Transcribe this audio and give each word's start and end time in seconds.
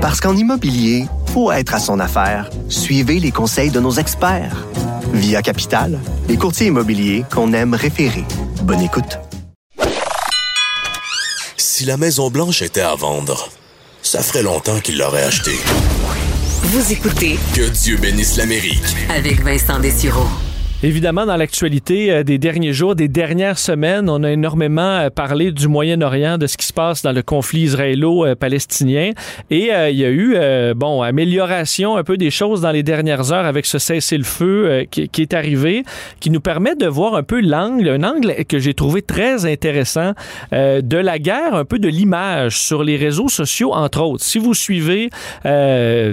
Parce 0.00 0.20
qu'en 0.20 0.36
immobilier, 0.36 1.06
faut 1.32 1.52
être 1.52 1.74
à 1.74 1.78
son 1.78 2.00
affaire. 2.00 2.48
Suivez 2.68 3.20
les 3.20 3.30
conseils 3.32 3.70
de 3.70 3.80
nos 3.80 3.92
experts. 3.92 4.66
Via 5.12 5.42
Capital, 5.42 5.98
les 6.28 6.36
courtiers 6.36 6.68
immobiliers 6.68 7.24
qu'on 7.32 7.52
aime 7.52 7.74
référer. 7.74 8.24
Bonne 8.62 8.80
écoute. 8.80 9.18
Si 11.56 11.84
la 11.84 11.96
Maison 11.96 12.30
Blanche 12.30 12.62
était 12.62 12.80
à 12.80 12.94
vendre, 12.94 13.48
ça 14.02 14.22
ferait 14.22 14.42
longtemps 14.42 14.80
qu'il 14.80 14.98
l'aurait 14.98 15.24
achetée. 15.24 15.58
Vous 16.62 16.92
écoutez 16.92 17.38
Que 17.54 17.68
Dieu 17.68 17.96
bénisse 17.96 18.36
l'Amérique. 18.36 18.96
avec 19.14 19.42
Vincent 19.42 19.80
Dessureau. 19.80 20.26
Évidemment, 20.82 21.26
dans 21.26 21.36
l'actualité 21.36 22.10
euh, 22.10 22.22
des 22.22 22.38
derniers 22.38 22.72
jours, 22.72 22.94
des 22.94 23.08
dernières 23.08 23.58
semaines, 23.58 24.08
on 24.08 24.22
a 24.22 24.30
énormément 24.30 24.80
euh, 24.80 25.10
parlé 25.10 25.52
du 25.52 25.68
Moyen-Orient, 25.68 26.38
de 26.38 26.46
ce 26.46 26.56
qui 26.56 26.64
se 26.64 26.72
passe 26.72 27.02
dans 27.02 27.12
le 27.12 27.20
conflit 27.20 27.64
israélo-palestinien. 27.64 29.10
Et 29.50 29.74
euh, 29.74 29.90
il 29.90 29.98
y 29.98 30.06
a 30.06 30.10
eu, 30.10 30.38
bon, 30.74 31.02
amélioration 31.02 31.98
un 31.98 32.02
peu 32.02 32.16
des 32.16 32.30
choses 32.30 32.62
dans 32.62 32.70
les 32.70 32.82
dernières 32.82 33.30
heures 33.30 33.44
avec 33.44 33.66
ce 33.66 33.78
cessez-le-feu 33.78 34.86
qui, 34.90 35.10
qui 35.10 35.20
est 35.20 35.34
arrivé, 35.34 35.84
qui 36.18 36.30
nous 36.30 36.40
permet 36.40 36.74
de 36.74 36.86
voir 36.86 37.14
un 37.14 37.24
peu 37.24 37.42
l'angle, 37.42 37.86
un 37.90 38.02
angle 38.02 38.46
que 38.46 38.58
j'ai 38.58 38.72
trouvé 38.72 39.02
très 39.02 39.44
intéressant 39.44 40.12
de 40.52 40.96
la 40.96 41.18
guerre, 41.18 41.54
un 41.54 41.64
peu 41.64 41.78
de 41.78 41.88
l'image 41.88 42.58
sur 42.58 42.84
les 42.84 42.96
réseaux 42.96 43.28
sociaux, 43.28 43.74
entre 43.74 44.02
autres. 44.02 44.24
Si 44.24 44.38
vous 44.38 44.54
suivez 44.54 45.10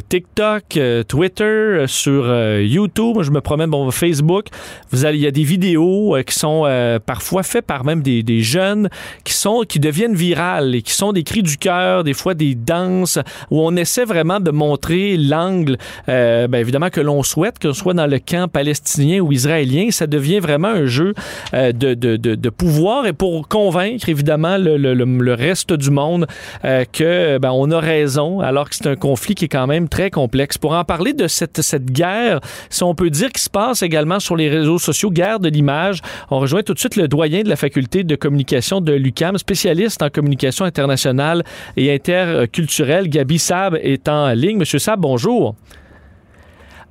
TikTok, 0.10 0.80
Twitter, 1.08 1.86
sur 1.88 2.60
YouTube, 2.60 3.22
je 3.22 3.32
me 3.32 3.40
promène, 3.40 3.70
bon, 3.70 3.90
Facebook, 3.91 4.48
il 4.94 5.16
y 5.16 5.28
a 5.28 5.32
des 5.32 5.44
vidéos 5.44 6.16
euh, 6.16 6.24
qui 6.24 6.36
sont 6.36 6.64
euh, 6.66 7.00
parfois 7.00 7.44
faites 7.44 7.66
par 7.66 7.84
même 7.84 8.02
des, 8.02 8.42
jeunes 8.42 8.90
qui 9.24 9.34
sont 9.34 9.64
qui 9.68 9.80
deviennent 9.80 10.16
virales 10.16 10.76
et 10.76 10.82
qui 10.82 10.94
sont 10.94 11.12
des 11.12 11.24
cris 11.24 11.44
du 11.44 11.58
cœur, 11.58 12.04
des 12.04 12.14
fois 12.14 12.34
des 12.34 12.56
danses 12.56 13.20
où 13.50 13.62
on 13.62 13.76
essaie 13.76 14.06
vraiment 14.06 14.40
de 14.40 14.52
montrer 14.52 15.18
l'angle, 15.18 15.78
euh, 16.08 16.48
ben, 16.48 16.60
évidemment 16.60 16.90
que 16.90 17.02
l'on 17.02 17.24
souhaite, 17.24 17.58
que 17.60 17.72
ce 17.72 17.80
soit 17.80 17.94
dans 17.94 18.05
le 18.08 18.20
camp 18.20 18.48
palestinien 18.48 19.20
ou 19.20 19.32
israélien, 19.32 19.90
ça 19.91 20.08
devient 20.08 20.40
vraiment 20.40 20.68
un 20.68 20.86
jeu 20.86 21.14
de, 21.54 21.71
de, 21.71 22.16
de, 22.16 22.49
pouvoir 22.49 23.05
et 23.08 23.14
pour 23.14 23.48
convaincre 23.48 24.10
évidemment 24.10 24.58
le, 24.58 24.77
le, 24.77 24.94
le- 24.94 25.34
reste 25.34 25.74
du 25.74 25.92
monde 25.92 26.27
que 26.64 27.38
ben, 27.38 27.52
on 27.52 27.71
a 27.71 27.80
raison 27.80 28.40
alors 28.42 28.70
que 28.70 28.76
c'est 28.76 28.88
un 28.88 28.96
conflit 28.96 29.36
qui 29.36 29.46
est 29.46 29.49
quand 29.49 29.68
même 29.68 29.90
très 29.90 30.10
complexe. 30.10 30.58
Pour 30.58 30.74
en 30.74 30.84
parler 30.84 31.14
de 31.14 31.27
cette, 31.27 31.62
cette 31.62 31.92
guerre, 31.92 32.40
si 32.70 32.84
on 32.84 32.96
peut 32.96 33.10
dire, 33.10 33.32
qui 33.32 33.42
se 33.42 33.49
passe 33.49 33.82
également 33.82 34.20
sur 34.20 34.36
les 34.36 34.46
réseaux 34.49 34.79
sociaux, 34.79 35.12
guerre 35.12 35.40
de 35.40 35.49
l'image, 35.49 36.01
on 36.29 36.40
rejoint 36.40 36.63
tout 36.63 36.73
de 36.73 36.79
suite 36.79 36.95
le 36.95 37.07
doyen 37.07 37.43
de 37.43 37.49
la 37.49 37.55
faculté 37.55 38.03
de 38.03 38.15
communication 38.15 38.81
de 38.81 38.93
l'UCAM, 38.93 39.37
spécialiste 39.37 40.01
en 40.01 40.09
communication 40.09 40.65
internationale 40.65 41.43
et 41.76 41.93
interculturelle. 41.93 43.09
Gabi 43.09 43.40
Sab 43.40 43.75
est 43.81 44.07
en 44.07 44.31
ligne. 44.34 44.57
Monsieur 44.57 44.79
Sab, 44.79 44.99
bonjour. 44.99 45.55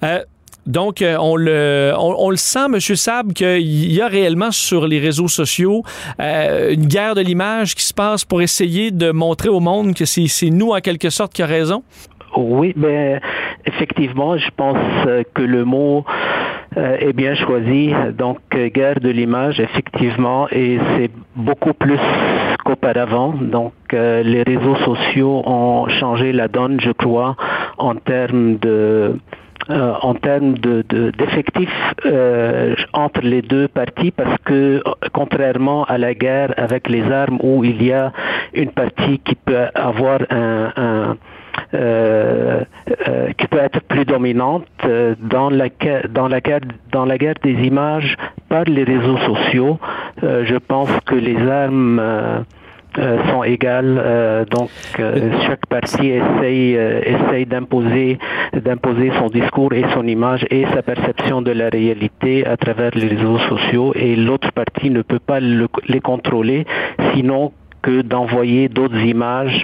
Euh, 0.03 0.21
donc, 0.67 1.01
euh, 1.01 1.17
on, 1.21 1.37
le, 1.37 1.93
on, 1.97 2.29
le 2.31 2.37
sent, 2.37 2.67
M. 2.67 2.81
Sab, 2.81 3.33
qu'il 3.33 3.93
y 3.93 4.01
a 4.01 4.09
réellement 4.09 4.51
sur 4.51 4.89
les 4.89 4.99
réseaux 4.99 5.29
sociaux 5.29 5.85
euh, 6.21 6.73
une 6.73 6.87
guerre 6.87 7.15
de 7.15 7.21
l'image 7.21 7.77
qui 7.77 7.85
se 7.85 7.95
passe 7.95 8.25
pour 8.25 8.43
essayer 8.43 8.91
de 8.91 9.13
montrer 9.13 9.49
au 9.49 9.61
monde 9.61 9.95
que 9.95 10.05
c'est 10.05 10.51
nous, 10.51 10.71
en 10.71 10.81
quelque 10.81 11.11
sorte, 11.11 11.33
qui 11.33 11.43
a 11.43 11.47
raison? 11.47 11.85
Oui, 12.37 12.75
ben 12.77 13.21
effectivement, 13.65 14.37
je 14.37 14.49
pense 14.57 14.77
que 15.35 15.43
le 15.43 15.65
mot 15.65 16.05
est 16.77 17.13
bien 17.13 17.35
choisi. 17.35 17.93
Donc, 18.17 18.39
euh, 18.55 18.69
guerre 18.69 19.01
de 19.01 19.09
l'image, 19.09 19.61
effectivement, 19.61 20.49
et 20.51 20.79
c'est 20.97 21.11
beaucoup 21.35 21.73
plus 21.73 21.99
qu'auparavant. 22.65 23.35
Donc, 23.41 23.73
euh, 23.95 24.23
les 24.23 24.43
réseaux 24.43 24.77
sociaux 24.77 25.43
ont 25.47 25.89
changé 25.89 26.33
la 26.33 26.49
donne, 26.49 26.81
je 26.81 26.91
crois, 26.93 27.37
en 27.79 27.95
termes 27.95 28.57
de 28.59 29.19
euh, 29.71 29.95
en 30.03 30.15
termes 30.15 30.55
de, 30.59 30.85
de- 30.89 31.11
d'effectifs 31.11 31.95
euh, 32.05 32.75
entre 32.93 33.21
les 33.23 33.43
deux 33.43 33.69
parties 33.69 34.11
parce 34.11 34.37
que 34.45 34.83
contrairement 35.13 35.85
à 35.85 35.99
la 35.99 36.15
guerre 36.15 36.55
avec 36.57 36.89
les 36.89 37.03
armes 37.11 37.39
où 37.43 37.65
il 37.65 37.83
y 37.83 37.93
a 37.93 38.13
une 38.55 38.71
partie 38.71 39.19
qui 39.21 39.35
peut 39.35 39.67
avoir 39.75 40.21
un, 40.31 40.73
un 40.77 41.17
euh, 41.75 42.61
euh, 43.09 43.33
qui 43.37 43.47
peut 43.49 43.59
être 43.59 43.81
plus 43.83 44.05
dominante 44.05 44.67
euh, 44.85 45.15
dans 45.21 45.51
la 45.51 45.67
dans 46.11 46.29
la 46.29 46.41
guerre 46.41 46.61
dans 46.93 47.05
la 47.05 47.19
guerre 47.19 47.35
des 47.43 47.55
images 47.67 48.15
par 48.49 48.65
les 48.65 48.85
réseaux 48.85 49.19
sociaux. 49.19 49.79
euh, 50.23 50.45
je 50.45 50.57
pense 50.57 50.91
que 51.07 51.15
les 51.17 51.39
armes 51.51 51.99
euh, 52.01 52.39
sont 53.31 53.43
égales, 53.45 53.99
euh, 53.99 54.45
donc 54.45 54.71
euh, 54.99 55.31
chaque 55.47 55.67
partie 55.67 56.09
essaye, 56.11 56.77
euh, 56.77 57.01
essaye 57.05 57.47
d'imposer, 57.47 58.19
d'imposer 58.55 59.11
son 59.19 59.27
discours 59.29 59.73
et 59.73 59.85
son 59.95 60.07
image 60.07 60.47
et 60.51 60.65
sa 60.75 60.83
perception 60.83 61.43
de 61.43 61.51
la 61.53 61.69
réalité 61.69 62.47
à 62.47 62.57
travers 62.57 62.91
les 62.95 63.09
réseaux 63.09 63.39
sociaux 63.39 63.93
et 63.95 64.17
l'autre 64.17 64.51
partie 64.53 64.91
ne 64.91 65.03
peut 65.03 65.19
pas 65.19 65.41
le- 65.41 65.69
les 65.89 66.01
contrôler, 66.01 66.65
sinon 67.15 67.53
que 67.83 68.03
d'envoyer 68.03 68.69
d'autres 68.69 68.99
images 69.01 69.63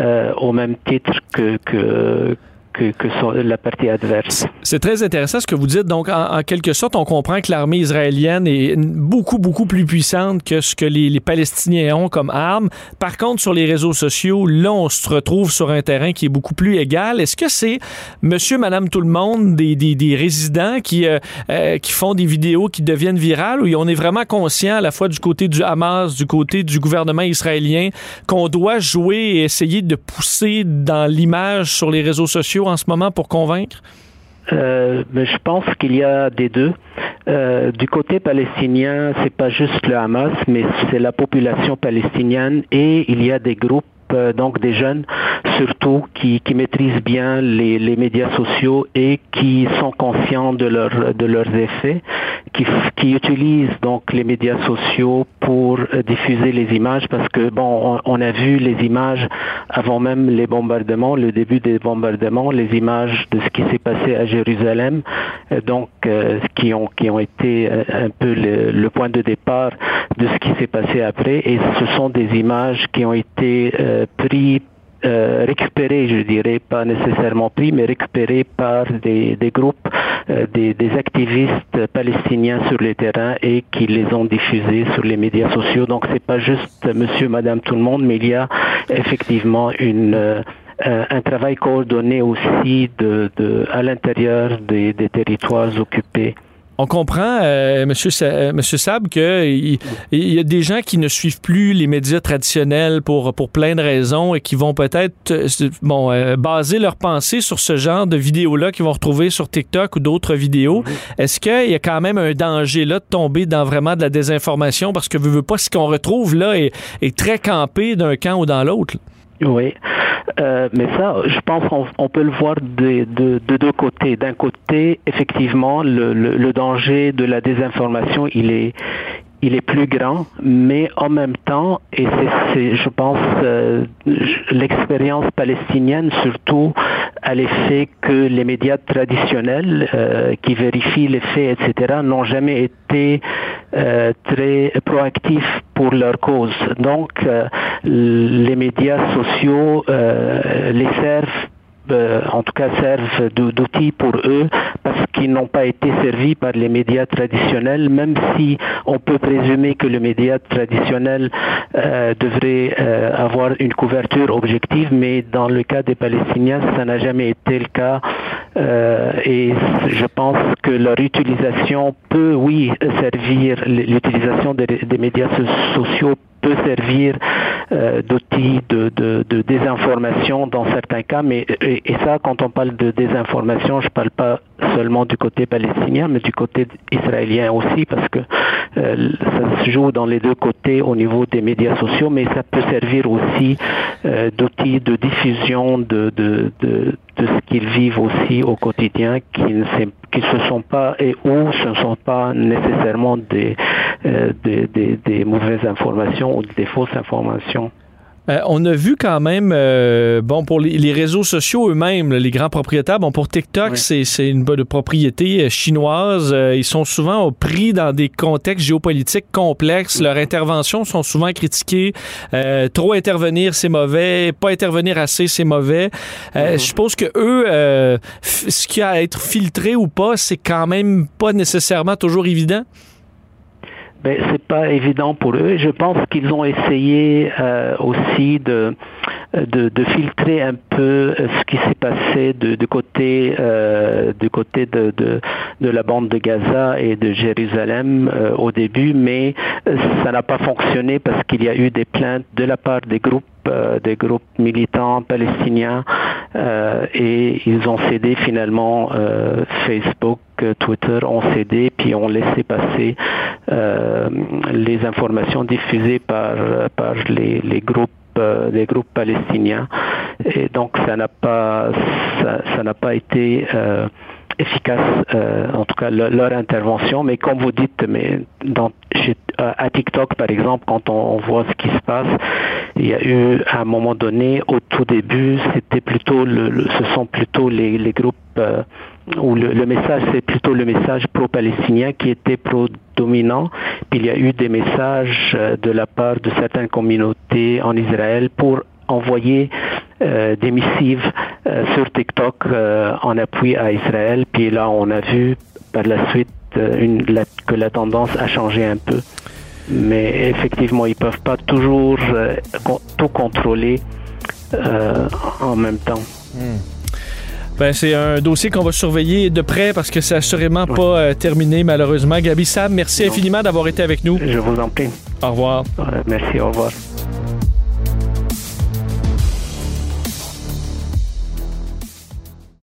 euh, 0.00 0.32
au 0.36 0.52
même 0.52 0.74
titre 0.86 1.12
que, 1.34 1.58
que, 1.64 2.36
que, 2.72 2.92
que 2.92 3.08
la 3.42 3.58
partie 3.58 3.88
adverse. 3.88 4.46
C'est 4.62 4.78
très 4.78 5.02
intéressant 5.02 5.40
ce 5.40 5.46
que 5.46 5.54
vous 5.54 5.66
dites. 5.66 5.86
Donc, 5.86 6.08
en, 6.08 6.38
en 6.38 6.42
quelque 6.42 6.72
sorte, 6.72 6.96
on 6.96 7.04
comprend 7.04 7.40
que 7.40 7.50
l'armée 7.50 7.78
israélienne 7.78 8.46
est 8.46 8.76
beaucoup, 8.76 9.38
beaucoup 9.38 9.66
plus 9.66 9.84
puissante 9.84 10.42
que 10.42 10.60
ce 10.60 10.74
que 10.74 10.84
les, 10.84 11.10
les 11.10 11.20
Palestiniens 11.20 11.96
ont 11.96 12.08
comme 12.08 12.30
armes. 12.30 12.68
Par 12.98 13.16
contre, 13.16 13.40
sur 13.40 13.52
les 13.52 13.64
réseaux 13.64 13.92
sociaux, 13.92 14.46
là, 14.46 14.72
on 14.72 14.88
se 14.88 15.08
retrouve 15.08 15.52
sur 15.52 15.70
un 15.70 15.82
terrain 15.82 16.12
qui 16.12 16.26
est 16.26 16.28
beaucoup 16.28 16.54
plus 16.54 16.78
égal. 16.78 17.20
Est-ce 17.20 17.36
que 17.36 17.48
c'est 17.48 17.78
monsieur, 18.22 18.58
madame, 18.58 18.88
tout 18.88 19.00
le 19.00 19.08
monde, 19.08 19.56
des, 19.56 19.76
des, 19.76 19.94
des 19.94 20.16
résidents 20.16 20.80
qui, 20.82 21.06
euh, 21.06 21.18
euh, 21.50 21.78
qui 21.78 21.92
font 21.92 22.14
des 22.14 22.26
vidéos 22.26 22.68
qui 22.68 22.82
deviennent 22.82 23.18
virales 23.18 23.62
ou 23.62 23.74
on 23.76 23.88
est 23.88 23.94
vraiment 23.94 24.24
conscient 24.24 24.76
à 24.76 24.80
la 24.80 24.90
fois 24.90 25.08
du 25.08 25.18
côté 25.18 25.48
du 25.48 25.62
Hamas, 25.62 26.16
du 26.16 26.26
côté 26.26 26.62
du 26.62 26.78
gouvernement 26.80 27.22
israélien, 27.22 27.90
qu'on 28.26 28.48
doit 28.48 28.78
jouer 28.78 29.16
et 29.16 29.44
essayer 29.44 29.82
de 29.82 29.96
pousser 29.96 30.64
dans 30.64 31.10
l'image 31.10 31.72
sur 31.72 31.90
les 31.90 32.02
réseaux 32.02 32.26
sociaux? 32.26 32.61
En 32.66 32.76
ce 32.76 32.84
moment 32.88 33.10
pour 33.10 33.28
convaincre? 33.28 33.82
Euh, 34.52 35.04
mais 35.12 35.24
je 35.24 35.38
pense 35.44 35.64
qu'il 35.78 35.94
y 35.94 36.02
a 36.02 36.30
des 36.30 36.48
deux. 36.48 36.72
Euh, 37.28 37.70
du 37.70 37.86
côté 37.86 38.18
palestinien, 38.18 39.12
c'est 39.22 39.32
pas 39.32 39.50
juste 39.50 39.86
le 39.86 39.96
Hamas, 39.96 40.32
mais 40.48 40.64
c'est 40.90 40.98
la 40.98 41.12
population 41.12 41.76
palestinienne 41.76 42.64
et 42.72 43.10
il 43.10 43.24
y 43.24 43.30
a 43.30 43.38
des 43.38 43.54
groupes 43.54 43.84
donc 44.36 44.60
des 44.60 44.74
jeunes 44.74 45.04
surtout 45.58 46.04
qui, 46.14 46.40
maîtrisent 46.54 47.02
bien 47.02 47.40
les, 47.40 47.96
médias 47.96 48.30
sociaux 48.36 48.86
et 48.94 49.20
qui 49.32 49.66
sont 49.78 49.92
conscients 49.92 50.52
de, 50.52 50.68
de 51.12 51.26
leurs 51.26 51.54
effets, 51.54 52.02
qui, 52.52 53.12
utilisent 53.12 53.78
donc 53.80 54.12
les 54.12 54.24
médias 54.24 54.58
sociaux 54.66 55.26
pour 55.40 55.78
euh, 55.80 56.02
diffuser 56.02 56.52
les 56.52 56.74
images 56.74 57.06
parce 57.08 57.28
que 57.28 57.50
bon, 57.50 57.98
on, 58.04 58.20
a 58.20 58.30
vu 58.30 58.58
les 58.58 58.84
images 58.84 59.26
avant 59.68 59.98
même 59.98 60.30
les 60.30 60.46
bombardements, 60.46 61.16
le 61.16 61.32
début 61.32 61.60
des 61.60 61.78
bombardements, 61.78 62.50
les 62.50 62.76
images 62.76 63.26
de 63.30 63.40
ce 63.40 63.48
qui 63.48 63.62
s'est 63.70 63.78
passé 63.78 64.14
à 64.14 64.26
Jérusalem, 64.26 65.02
euh, 65.50 65.60
donc 65.60 65.88
euh, 66.06 66.38
qui 66.54 66.72
ont 66.74 66.88
qui 66.96 67.10
ont 67.10 67.18
été 67.18 67.68
euh, 67.70 67.84
un 67.88 68.10
peu 68.10 68.34
le, 68.34 68.90
point 68.90 69.08
de 69.08 69.22
départ 69.22 69.72
de 70.18 70.26
ce 70.28 70.36
qui 70.38 70.50
s'est 70.58 70.66
passé 70.66 71.00
après 71.02 71.38
et 71.38 71.58
ce 71.78 71.86
sont 71.96 72.10
des 72.10 72.28
images 72.36 72.86
qui 72.92 73.04
ont 73.04 73.14
été 73.14 73.72
euh, 73.80 74.01
pris 74.16 74.62
euh, 75.04 75.44
récupérés, 75.46 76.06
je 76.06 76.22
dirais, 76.22 76.60
pas 76.60 76.84
nécessairement 76.84 77.50
pris, 77.50 77.72
mais 77.72 77.84
récupérés 77.84 78.44
par 78.44 78.86
des, 79.02 79.34
des 79.34 79.50
groupes, 79.50 79.88
euh, 80.30 80.46
des, 80.54 80.74
des 80.74 80.90
activistes 80.92 81.86
palestiniens 81.92 82.60
sur 82.68 82.78
le 82.80 82.94
terrain 82.94 83.34
et 83.42 83.64
qui 83.72 83.88
les 83.88 84.06
ont 84.14 84.24
diffusés 84.24 84.84
sur 84.94 85.02
les 85.02 85.16
médias 85.16 85.50
sociaux. 85.50 85.86
Donc 85.86 86.06
c'est 86.12 86.22
pas 86.22 86.38
juste 86.38 86.86
monsieur, 86.94 87.28
madame, 87.28 87.60
tout 87.60 87.74
le 87.74 87.80
monde, 87.80 88.04
mais 88.04 88.16
il 88.16 88.26
y 88.28 88.34
a 88.34 88.48
effectivement 88.90 89.72
une 89.72 90.14
euh, 90.14 91.04
un 91.10 91.20
travail 91.20 91.54
coordonné 91.56 92.22
aussi 92.22 92.90
de, 92.98 93.30
de, 93.36 93.66
à 93.70 93.82
l'intérieur 93.82 94.58
des, 94.58 94.92
des 94.92 95.08
territoires 95.08 95.70
occupés. 95.78 96.34
On 96.78 96.86
comprend, 96.86 97.40
euh, 97.42 97.84
Monsieur, 97.84 98.10
euh, 98.22 98.62
Sab, 98.62 99.08
qu'il 99.08 99.78
il 100.10 100.34
y 100.34 100.38
a 100.38 100.42
des 100.42 100.62
gens 100.62 100.80
qui 100.80 100.96
ne 100.96 101.06
suivent 101.06 101.40
plus 101.40 101.74
les 101.74 101.86
médias 101.86 102.20
traditionnels 102.20 103.02
pour, 103.02 103.34
pour 103.34 103.50
plein 103.50 103.74
de 103.74 103.82
raisons 103.82 104.34
et 104.34 104.40
qui 104.40 104.54
vont 104.54 104.72
peut-être 104.72 105.30
euh, 105.30 105.48
bon, 105.82 106.10
euh, 106.10 106.36
baser 106.36 106.78
leur 106.78 106.96
pensée 106.96 107.42
sur 107.42 107.60
ce 107.60 107.76
genre 107.76 108.06
de 108.06 108.16
vidéos-là 108.16 108.72
qu'ils 108.72 108.86
vont 108.86 108.92
retrouver 108.92 109.28
sur 109.28 109.50
TikTok 109.50 109.96
ou 109.96 110.00
d'autres 110.00 110.34
vidéos. 110.34 110.82
Est-ce 111.18 111.40
qu'il 111.40 111.70
y 111.70 111.74
a 111.74 111.78
quand 111.78 112.00
même 112.00 112.16
un 112.16 112.32
danger 112.32 112.86
là 112.86 113.00
de 113.00 113.04
tomber 113.08 113.44
dans 113.44 113.64
vraiment 113.64 113.94
de 113.94 114.00
la 114.00 114.10
désinformation? 114.10 114.94
Parce 114.94 115.08
que 115.08 115.18
vous 115.18 115.30
veux 115.30 115.42
pas 115.42 115.58
ce 115.58 115.68
qu'on 115.68 115.86
retrouve 115.86 116.34
là 116.34 116.54
est 116.56 117.16
très 117.16 117.38
campé 117.38 117.96
d'un 117.96 118.16
camp 118.16 118.40
ou 118.40 118.46
dans 118.46 118.64
l'autre? 118.64 118.96
Oui, 119.44 119.74
euh, 120.40 120.68
mais 120.72 120.86
ça, 120.96 121.16
je 121.26 121.40
pense 121.40 121.68
qu'on 121.68 121.86
on 121.98 122.08
peut 122.08 122.22
le 122.22 122.30
voir 122.30 122.54
de, 122.60 123.04
de, 123.04 123.40
de 123.46 123.56
deux 123.56 123.72
côtés. 123.72 124.16
D'un 124.16 124.34
côté, 124.34 125.00
effectivement, 125.06 125.82
le, 125.82 126.12
le 126.12 126.52
danger 126.52 127.12
de 127.12 127.24
la 127.24 127.40
désinformation, 127.40 128.28
il 128.32 128.50
est, 128.50 128.72
il 129.42 129.56
est 129.56 129.60
plus 129.60 129.88
grand, 129.88 130.26
mais 130.40 130.88
en 130.96 131.08
même 131.08 131.36
temps, 131.44 131.80
et 131.92 132.06
c'est, 132.52 132.76
je 132.76 132.88
pense, 132.88 133.18
euh, 133.42 133.84
l'expérience 134.52 135.26
palestinienne 135.34 136.10
surtout 136.22 136.72
à 137.22 137.34
l'effet 137.34 137.88
que 138.00 138.28
les 138.28 138.44
médias 138.44 138.78
traditionnels 138.78 139.88
euh, 139.94 140.34
qui 140.42 140.54
vérifient 140.54 141.08
les 141.08 141.20
faits, 141.20 141.58
etc., 141.60 142.00
n'ont 142.04 142.22
jamais 142.22 142.62
été 142.62 143.20
euh, 143.74 144.12
très 144.24 144.72
proactifs 144.84 145.62
pour 145.74 145.92
leur 145.92 146.20
cause. 146.20 146.54
Donc, 146.78 147.10
les 147.82 148.56
médias 148.56 149.14
sociaux 149.14 149.84
les 149.88 150.88
servent 151.00 151.48
en 151.90 152.42
tout 152.42 152.52
cas 152.52 152.68
servent 152.80 153.28
d'outils 153.34 153.92
pour 153.92 154.12
eux 154.24 154.48
parce 154.82 155.04
qu'ils 155.12 155.32
n'ont 155.32 155.46
pas 155.46 155.64
été 155.64 155.90
servis 156.02 156.34
par 156.34 156.52
les 156.52 156.68
médias 156.68 157.06
traditionnels, 157.06 157.88
même 157.88 158.14
si 158.36 158.58
on 158.86 158.98
peut 158.98 159.18
présumer 159.18 159.74
que 159.74 159.86
le 159.86 160.00
média 160.00 160.38
traditionnel 160.38 161.30
euh, 161.74 162.14
devrait 162.18 162.74
euh, 162.78 163.10
avoir 163.16 163.52
une 163.58 163.74
couverture 163.74 164.34
objective, 164.34 164.88
mais 164.92 165.22
dans 165.22 165.48
le 165.48 165.62
cas 165.62 165.82
des 165.82 165.94
Palestiniens, 165.94 166.60
ça 166.76 166.84
n'a 166.84 166.98
jamais 166.98 167.30
été 167.30 167.58
le 167.58 167.66
cas. 167.66 168.00
et 169.24 169.54
je 169.88 170.06
pense 170.14 170.36
que 170.62 170.70
leur 170.70 170.98
utilisation 171.00 171.94
peut, 172.08 172.34
oui, 172.34 172.70
servir, 173.00 173.62
l'utilisation 173.66 174.54
des 174.54 174.98
médias 174.98 175.28
sociaux 175.74 176.16
peut 176.42 176.56
servir 176.66 177.16
euh, 177.72 178.02
d'outils 178.02 178.60
de, 178.68 178.90
désinformation 179.46 180.46
dans 180.46 180.66
certains 180.66 181.02
cas, 181.02 181.22
mais 181.22 181.46
et, 181.60 181.94
ça, 182.04 182.18
quand 182.22 182.42
on 182.42 182.50
parle 182.50 182.76
de 182.76 182.90
désinformation, 182.90 183.80
je 183.80 183.86
ne 183.86 183.90
parle 183.90 184.10
pas 184.10 184.40
seulement 184.74 185.06
du 185.06 185.16
côté 185.16 185.46
palestinien, 185.46 186.08
mais 186.08 186.20
du 186.20 186.32
côté 186.32 186.66
israélien 186.90 187.50
aussi, 187.50 187.86
parce 187.86 188.08
que 188.08 188.18
euh, 188.76 189.10
ça 189.20 189.64
se 189.64 189.70
joue 189.70 189.92
dans 189.92 190.06
les 190.06 190.20
deux 190.20 190.34
côtés 190.34 190.82
au 190.82 190.94
niveau 190.96 191.24
des 191.26 191.40
médias 191.40 191.76
sociaux, 191.76 192.10
mais 192.10 192.24
ça 192.34 192.42
peut 192.42 192.62
servir 192.70 193.10
aussi 193.10 193.56
euh, 194.04 194.30
d'outils 194.36 194.80
de 194.80 194.96
diffusion 194.96 195.78
de, 195.78 196.12
de, 196.14 196.52
de, 196.60 196.94
de 197.16 197.26
ce 197.26 197.40
qu'ils 197.46 197.68
vivent 197.68 198.00
aussi 198.00 198.42
au 198.42 198.56
quotidien, 198.56 199.18
qui 199.32 199.42
ne 199.44 199.64
qui 200.12 200.20
ne 200.20 200.48
sont 200.48 200.62
pas 200.62 200.94
et 200.98 201.14
où 201.24 201.52
ce 201.52 201.68
ne 201.68 201.74
sont 201.74 201.96
pas 201.96 202.32
nécessairement 202.34 203.16
des, 203.16 203.56
euh, 204.06 204.32
des, 204.44 204.66
des, 204.66 204.98
des 205.04 205.24
mauvaises 205.24 205.64
informations 205.66 206.38
ou 206.38 206.42
des 206.42 206.66
fausses 206.66 206.94
informations. 206.94 207.70
Euh, 208.28 208.38
on 208.46 208.64
a 208.64 208.72
vu 208.72 208.96
quand 208.96 209.18
même, 209.18 209.50
euh, 209.52 210.20
bon, 210.22 210.44
pour 210.44 210.60
les, 210.60 210.92
réseaux 210.92 211.24
sociaux 211.24 211.70
eux-mêmes, 211.70 212.12
les 212.12 212.30
grands 212.30 212.50
propriétaires, 212.50 213.00
bon, 213.00 213.10
pour 213.10 213.28
TikTok, 213.28 213.76
c'est 213.76 214.28
une 214.28 214.44
bonne 214.44 214.64
propriété 214.64 215.44
euh, 215.44 215.48
chinoise. 215.48 216.34
ils 216.54 216.64
sont 216.64 216.84
souvent 216.84 217.32
pris 217.32 217.72
dans 217.72 217.92
des 217.92 218.08
contextes 218.08 218.66
géopolitiques 218.66 219.26
complexes. 219.32 220.00
Leurs 220.00 220.16
interventions 220.16 220.84
sont 220.84 221.02
souvent 221.02 221.32
critiquées. 221.32 221.92
trop 222.72 222.92
intervenir, 222.92 223.54
c'est 223.54 223.68
mauvais. 223.68 224.32
Pas 224.32 224.50
intervenir 224.50 224.98
assez, 224.98 225.26
c'est 225.26 225.44
mauvais. 225.44 225.90
Mm-hmm. 226.34 226.52
Je 226.52 226.58
suppose 226.58 226.94
que 226.94 227.06
eux, 227.16 227.98
ce 228.22 228.68
qui 228.68 228.80
a 228.82 228.90
à 228.90 229.02
être 229.02 229.20
filtré 229.20 229.74
ou 229.74 229.88
pas, 229.88 230.16
c'est 230.16 230.36
quand 230.36 230.66
même 230.66 231.06
pas 231.18 231.32
nécessairement 231.32 231.96
toujours 231.96 232.26
évident? 232.26 232.64
Ben, 234.02 234.18
c'est 234.30 234.42
pas 234.42 234.70
évident 234.70 235.14
pour 235.14 235.34
eux. 235.34 235.56
Je 235.58 235.70
pense 235.70 235.96
qu'ils 236.10 236.32
ont 236.32 236.44
essayé 236.44 237.30
euh, 237.38 237.76
aussi 237.78 238.38
de, 238.40 238.74
de, 239.34 239.68
de, 239.68 239.84
filtrer 239.84 240.42
un 240.42 240.54
peu 240.54 241.14
ce 241.16 241.44
qui 241.44 241.56
s'est 241.56 241.74
passé 241.78 242.32
de, 242.32 242.56
de 242.56 242.66
côté 242.66 243.34
euh, 243.38 244.12
du 244.18 244.28
côté 244.30 244.66
de, 244.66 244.92
de, 244.96 245.20
de, 245.60 245.70
la 245.70 245.82
bande 245.82 246.08
de 246.08 246.18
Gaza 246.18 246.80
et 246.80 246.96
de 246.96 247.12
Jérusalem 247.12 248.10
euh, 248.12 248.34
au 248.36 248.50
début, 248.50 248.92
mais 248.92 249.34
ça 250.04 250.12
n'a 250.12 250.22
pas 250.22 250.38
fonctionné 250.38 250.98
parce 250.98 251.22
qu'il 251.24 251.44
y 251.44 251.48
a 251.48 251.54
eu 251.54 251.70
des 251.70 251.84
plaintes 251.84 252.24
de 252.34 252.44
la 252.44 252.56
part 252.56 252.80
des 252.82 252.98
groupes 252.98 253.24
euh, 253.48 253.80
des 253.80 253.96
groupes 253.96 254.22
militants 254.38 255.02
palestiniens 255.02 255.84
euh, 255.88 256.01
et 256.34 257.42
ils 257.46 257.68
ont 257.68 257.78
cédé 257.90 258.14
finalement 258.14 258.90
euh, 258.94 259.44
Facebook, 259.66 260.20
Twitter 260.58 261.04
ont 261.04 261.22
cédé 261.34 261.70
puis 261.76 261.94
ont 261.94 262.08
laissé 262.08 262.42
passer 262.42 262.96
les 264.52 264.84
informations 264.84 265.44
diffusées 265.44 265.98
par 265.98 266.34
par 266.74 266.94
les, 267.08 267.40
les 267.40 267.60
groupes 267.60 267.90
des 268.52 268.66
groupes 268.66 268.92
palestiniens. 268.92 269.68
Et 270.24 270.48
donc 270.48 270.76
ça 270.86 270.96
n'a 270.96 271.08
pas 271.08 271.70
ça 272.56 272.62
n'a 272.62 272.74
pas 272.74 272.94
été 272.94 273.46
efficace, 274.38 275.04
euh, 275.14 275.52
en 275.52 275.64
tout 275.64 275.74
cas 275.74 275.90
leur 275.90 276.32
intervention. 276.32 277.02
Mais 277.02 277.16
comme 277.16 277.38
vous 277.38 277.52
dites, 277.52 277.84
mais 277.88 278.20
dans, 278.44 278.72
à 279.38 279.70
TikTok 279.70 280.14
par 280.14 280.30
exemple, 280.30 280.64
quand 280.66 280.88
on, 280.88 281.18
voit 281.18 281.44
ce 281.48 281.54
qui 281.54 281.68
se 281.68 281.80
passe, 281.82 282.06
il 282.76 282.86
y 282.86 282.94
a 282.94 283.02
eu 283.02 283.42
à 283.46 283.60
un 283.60 283.64
moment 283.64 283.94
donné, 283.94 284.42
au 284.48 284.60
tout 284.60 284.84
début, 284.84 285.38
c'était 285.54 285.80
plutôt 285.80 286.24
le, 286.24 286.66
ce 286.78 286.84
sont 286.94 287.06
plutôt 287.06 287.48
les, 287.48 287.78
les 287.78 287.92
groupes 287.92 288.16
euh, 288.38 288.62
où 289.20 289.34
le, 289.34 289.52
le 289.52 289.66
message 289.66 290.02
c'est 290.12 290.20
plutôt 290.20 290.54
le 290.54 290.64
message 290.64 291.06
pro-palestinien 291.12 291.92
qui 291.92 292.10
était 292.10 292.36
pro-dominant. 292.36 293.50
Puis 293.90 294.00
il 294.00 294.06
y 294.06 294.10
a 294.10 294.16
eu 294.16 294.32
des 294.32 294.48
messages 294.48 295.36
euh, 295.38 295.56
de 295.60 295.70
la 295.70 295.86
part 295.86 296.20
de 296.20 296.30
certaines 296.38 296.68
communautés 296.68 297.60
en 297.62 297.76
Israël 297.76 298.30
pour 298.30 298.62
envoyer 298.88 299.50
euh, 300.02 300.36
des 300.36 300.50
missives 300.50 301.04
euh, 301.04 301.31
sur 301.74 301.90
TikTok 301.90 302.36
euh, 302.46 302.94
en 303.02 303.18
appui 303.18 303.56
à 303.56 303.72
Israël. 303.72 304.24
Puis 304.30 304.50
là, 304.50 304.68
on 304.68 304.90
a 304.90 305.00
vu 305.00 305.36
par 305.72 305.82
la 305.84 306.10
suite 306.10 306.28
une, 306.56 307.04
que 307.46 307.54
la 307.54 307.70
tendance 307.70 308.10
a 308.18 308.26
changé 308.26 308.64
un 308.64 308.76
peu. 308.76 309.00
Mais 309.68 310.30
effectivement, 310.30 310.86
ils 310.86 310.94
peuvent 310.94 311.20
pas 311.20 311.36
toujours 311.36 311.98
tout 312.98 313.08
contrôler 313.08 313.80
en 315.40 315.56
même 315.56 315.78
temps. 315.78 316.02
Hmm. 316.34 316.58
Ben, 317.58 317.72
c'est 317.72 317.94
un 317.94 318.20
dossier 318.20 318.50
qu'on 318.50 318.64
va 318.64 318.72
surveiller 318.72 319.30
de 319.30 319.40
près 319.40 319.72
parce 319.72 319.90
que 319.90 320.00
c'est 320.00 320.16
assurément 320.16 320.66
pas 320.66 321.14
terminé, 321.14 321.64
malheureusement. 321.64 322.18
Gabi 322.18 322.44
Sam, 322.44 322.74
merci 322.74 323.04
infiniment 323.04 323.42
d'avoir 323.42 323.68
été 323.68 323.82
avec 323.82 324.04
nous. 324.04 324.18
Je 324.18 324.38
vous 324.38 324.60
en 324.60 324.68
prie. 324.68 324.90
Au 325.22 325.30
revoir. 325.30 325.64
merci, 326.06 326.40
au 326.40 326.48
revoir. 326.48 326.70